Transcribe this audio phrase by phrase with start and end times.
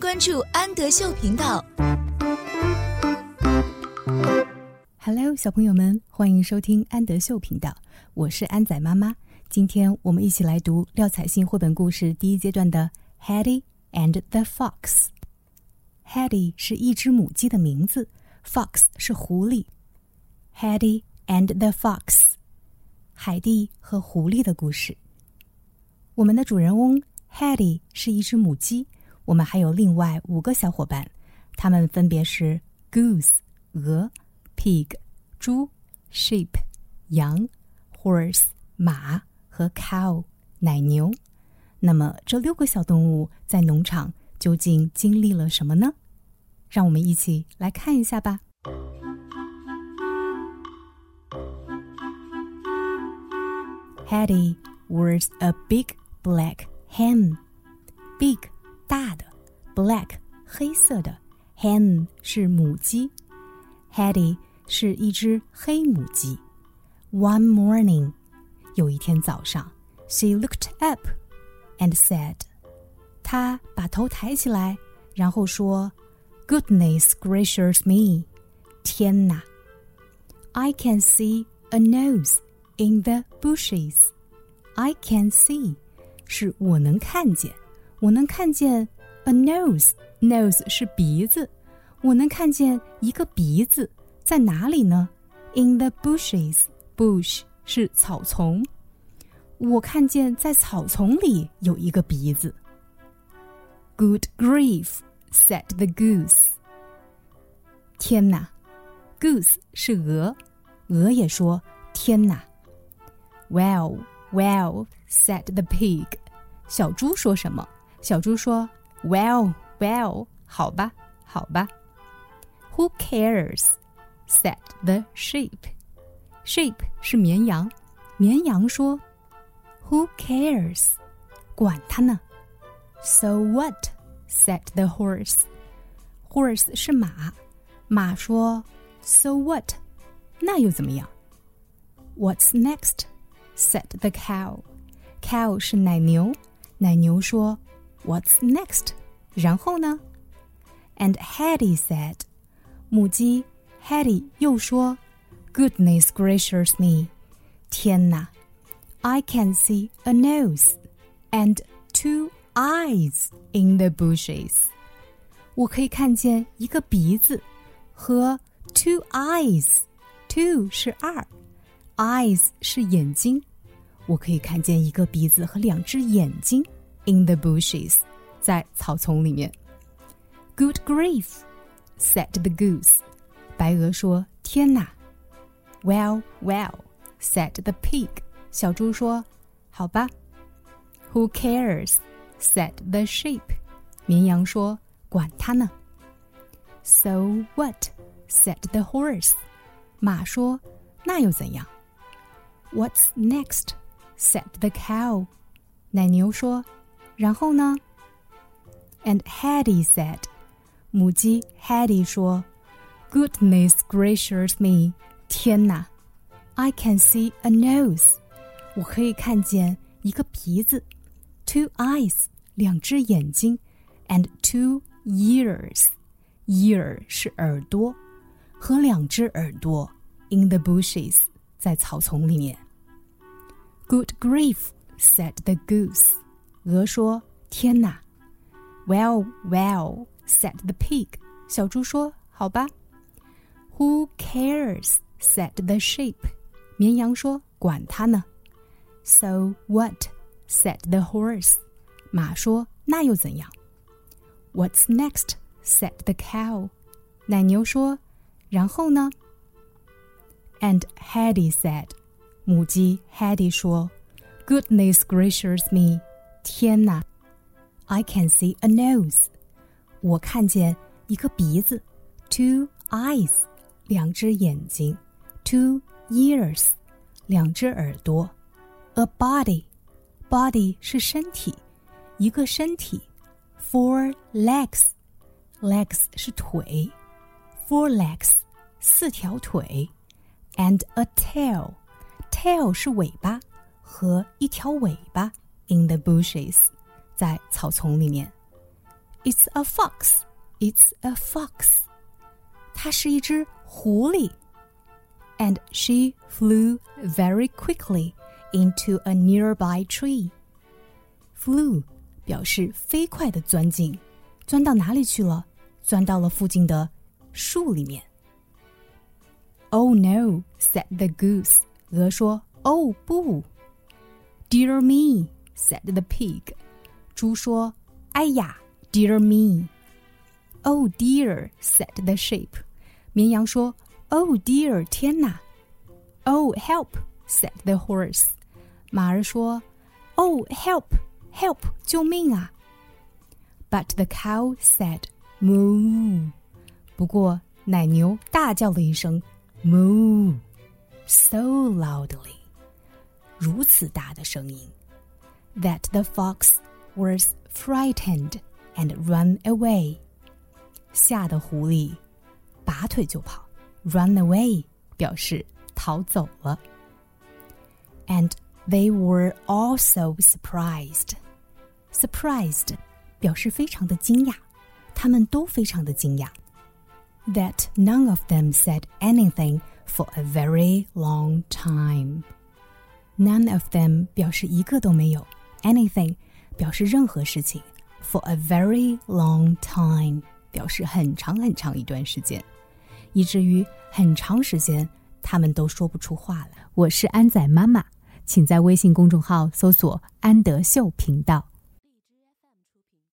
[0.00, 1.62] 关注安德秀频道。
[4.96, 7.76] Hello，小朋友们，欢迎收听安德秀频道，
[8.14, 9.14] 我是安仔妈妈。
[9.50, 12.90] 今天我们一起来读廖彩杏绘本故事第一阶段的
[13.26, 14.72] 《Hetty and the Fox》。
[16.08, 18.08] Hetty 是一只母鸡的名字
[18.42, 19.66] ，Fox 是狐狸。
[20.56, 22.32] Hetty and the Fox，
[23.12, 24.96] 海蒂和狐狸的故事。
[26.14, 28.86] 我们的主人翁 Hetty 是一只母鸡，
[29.25, 31.09] 我们还有另外五个小伙伴，
[31.55, 32.59] 他们分别是
[32.91, 33.35] Goose
[33.73, 34.09] 鹅、
[34.55, 34.87] Pig
[35.39, 35.69] 猪、
[36.11, 36.49] Sheep
[37.09, 37.47] 羊、
[38.01, 38.45] Horse
[38.75, 39.21] 马。
[39.57, 40.21] 和 cow
[40.59, 41.09] 奶牛，
[41.79, 45.93] 那么这六个小动物在农场究竟经历了什么呢？
[46.69, 48.41] 让我们一起来看一下吧。
[54.09, 54.57] Hetty
[54.89, 55.85] was a big
[56.21, 57.37] black hen.
[58.19, 58.39] Big
[58.89, 59.25] 大的，
[59.75, 60.09] black
[60.45, 61.17] 黑色的，
[61.57, 63.09] hen 是母鸡。
[63.93, 66.37] Hetty 是一只黑母鸡。
[67.11, 68.11] One morning.
[68.75, 69.71] 有一天早上，
[70.07, 70.99] she looked up
[71.77, 72.35] and said，
[73.23, 74.77] 她把头抬起来，
[75.13, 75.91] 然后说，
[76.45, 78.25] Goodness gracious me，
[78.83, 79.41] 天哪！
[80.51, 82.37] I can see a nose
[82.77, 85.75] in the bushes。I can see
[86.25, 87.53] 是我能看见，
[87.99, 88.87] 我能看见
[89.25, 91.47] a nose。nose 是鼻子，
[92.01, 93.89] 我能看见一个鼻子
[94.23, 95.09] 在哪里呢？
[95.55, 98.65] In the bushes。bush 是草丛，
[99.57, 102.55] 我看见在草丛里有一个鼻子。
[103.97, 104.99] Good grief!
[105.31, 106.45] said the goose.
[107.99, 108.49] 天哪，
[109.19, 110.33] goose 是鹅，
[110.87, 111.61] 鹅也说
[111.93, 112.41] 天哪。
[113.49, 113.99] Well,
[114.31, 116.07] well, said the pig.
[116.67, 117.67] 小猪说什么？
[118.01, 118.67] 小猪说，
[119.03, 120.91] Well, well，好吧，
[121.25, 121.67] 好吧。
[122.75, 123.67] Who cares?
[124.27, 125.57] said the sheep.
[126.45, 127.71] Sheep 是绵羊，
[128.17, 128.99] 绵羊说：“
[129.89, 130.89] Who cares？
[131.55, 132.19] 管他呢。”
[133.01, 133.89] So what?
[134.27, 135.41] said the horse.
[136.29, 137.33] Horse 是马，
[137.87, 138.63] 马说：“
[139.01, 139.73] So what？
[140.39, 141.07] 那又怎么样？”
[142.17, 143.05] What's next?
[143.55, 144.63] said the cow.
[145.21, 146.33] Cow 是奶牛，
[146.77, 147.57] 奶牛说
[148.05, 148.89] ：“What's next？
[149.33, 149.99] 然后呢？”
[150.97, 152.19] And Hetty said，
[152.89, 153.43] 母鸡
[153.85, 154.97] Hetty 又说。
[155.53, 157.07] Goodness gracious me！
[157.69, 158.27] 天哪！
[159.01, 160.73] I can see a nose
[161.31, 161.61] and
[161.93, 164.51] two eyes in the bushes。
[165.53, 167.41] 我可以看见一个鼻子
[167.93, 168.37] 和
[168.73, 171.25] two eyes。two 是二，
[171.95, 173.41] eyes 是眼睛。
[174.07, 176.61] 我可以看见一个鼻子和两只眼睛
[177.09, 177.97] in the bushes，
[178.41, 179.51] 在草丛里面。
[180.55, 182.99] Good grief！said the goose。
[183.57, 184.87] 白鹅说：“天哪！”
[185.83, 186.79] Well, well,
[187.19, 188.09] said the pig.
[188.51, 189.23] 小猪说：“
[189.69, 190.07] 好吧。”
[191.13, 191.97] Who cares?
[192.39, 193.41] said the sheep.
[194.05, 194.77] 绵羊说：“
[195.09, 195.69] 管他呢。”
[196.83, 197.89] So what?
[198.27, 199.33] said the horse.
[199.99, 200.59] 马说：“
[201.05, 201.65] 那又怎样？”
[202.71, 203.75] What's next?
[204.17, 205.27] said the cow.
[205.91, 206.63] 奶牛说：“
[207.19, 207.75] 然后呢？”
[209.03, 210.19] And Hetty said.
[210.91, 214.93] 母鸡 Hetty 说：“Goodness gracious me!”
[215.27, 215.87] 天哪！
[216.55, 218.15] I can see a nose，
[218.75, 220.79] 我可以看见一个鼻子；
[221.45, 223.57] two eyes，两只眼睛；
[224.07, 227.93] and two ears，ear 是耳朵，
[228.53, 229.91] 和两只耳朵。
[230.29, 231.17] In the bushes，
[231.59, 232.57] 在草丛里面。
[233.87, 236.01] Good grief，said the goose，
[236.65, 237.99] 鹅说：“天哪！”
[238.87, 241.07] Well，well，said the pig，
[241.47, 242.67] 小猪说：“好吧。”
[243.77, 246.15] Who cares？said the sheep.
[246.77, 248.23] 绵羊说：“管他呢。”
[249.03, 250.07] So what?
[250.47, 251.55] said the horse.
[252.11, 253.49] 马说：“那又怎样？”
[254.53, 255.35] What's next?
[255.63, 256.69] said the cow.
[257.25, 257.99] 奶牛说：“
[258.49, 259.09] 然后呢？”
[260.61, 261.89] And Hetty said.
[262.45, 263.89] 母鸡 Hetty 说：“
[264.45, 265.99] Goodness gracious me!
[266.43, 267.01] 天哪！
[267.85, 269.27] I can see a nose.
[270.01, 270.75] 我看见
[271.07, 271.81] 一个鼻子，
[272.29, 273.31] two eyes，
[273.87, 274.97] 两只眼睛。
[275.43, 275.79] Two
[276.09, 276.69] ears，
[277.27, 278.27] 两只耳朵；
[278.95, 281.53] a body，body 是身体，
[282.17, 282.99] 一个身体；
[283.61, 286.91] four legs，legs 是腿；
[287.67, 288.37] four legs
[288.79, 289.87] 四条腿；
[290.55, 293.39] and a tail，tail 是尾巴
[293.83, 295.31] 和一条尾巴。
[295.69, 296.57] In the bushes，
[297.15, 298.31] 在草丛里面。
[299.23, 300.21] It's a fox.
[300.59, 301.79] It's a fox.
[302.73, 304.31] 它是一只狐狸。
[305.37, 308.13] And she flew very quickly
[308.53, 310.29] into a nearby tree.
[311.37, 311.83] Flew
[312.23, 313.99] 表示飞快的钻进，
[314.45, 315.45] 钻到哪里去了？
[315.81, 316.89] 钻到了附近的
[317.31, 318.01] 树里面。
[319.71, 320.43] Oh no!
[320.59, 321.57] said the goose.
[321.91, 323.43] 鹅说：“哦不。”
[324.49, 325.27] Dear me!
[325.59, 326.53] said the pig.
[327.15, 328.57] 猪说：“哎呀，
[328.91, 329.67] Dear me!
[330.63, 331.49] Oh dear!
[331.59, 332.49] said the sheep.
[333.13, 333.73] 绵羊说：“
[334.09, 334.85] Oh dear!
[334.85, 335.39] 天哪！”
[336.25, 336.97] Oh help!
[337.27, 338.25] said the horse.
[338.91, 339.61] 马儿说：“
[340.15, 340.85] Oh help!
[341.33, 341.59] Help!
[341.83, 342.51] 救命啊！”
[343.69, 345.01] But the cow said,
[345.41, 346.31] "Moo."
[346.95, 349.21] 不过奶牛大叫了一声
[349.63, 350.35] "Moo"
[351.05, 352.35] so loudly，
[353.37, 354.69] 如此大的声音
[355.59, 356.57] ，that the fox
[356.95, 358.39] was frightened
[358.75, 359.97] and ran away，
[360.93, 361.95] 吓得狐狸
[362.63, 363.45] 拔腿就跑，
[363.85, 364.63] run away
[364.97, 366.57] 表示逃走了。
[368.07, 368.31] And
[368.67, 371.13] they were also surprised.
[371.91, 372.75] Surprised
[373.19, 374.35] 表示非常的惊讶，
[374.93, 376.27] 他们都非常的惊讶。
[377.27, 382.23] That none of them said anything for a very long time.
[383.17, 385.25] None of them 表示一个都没有
[385.62, 386.14] ，anything
[386.56, 387.62] 表示任何事情
[388.02, 392.42] ，for a very long time 表示很长很长一段时间，
[393.12, 394.88] 以至于很长时间
[395.22, 396.50] 他们都说不出话来。
[396.74, 397.84] 我是安仔妈妈，
[398.24, 401.44] 请在微信公众号搜索“安德秀频道”。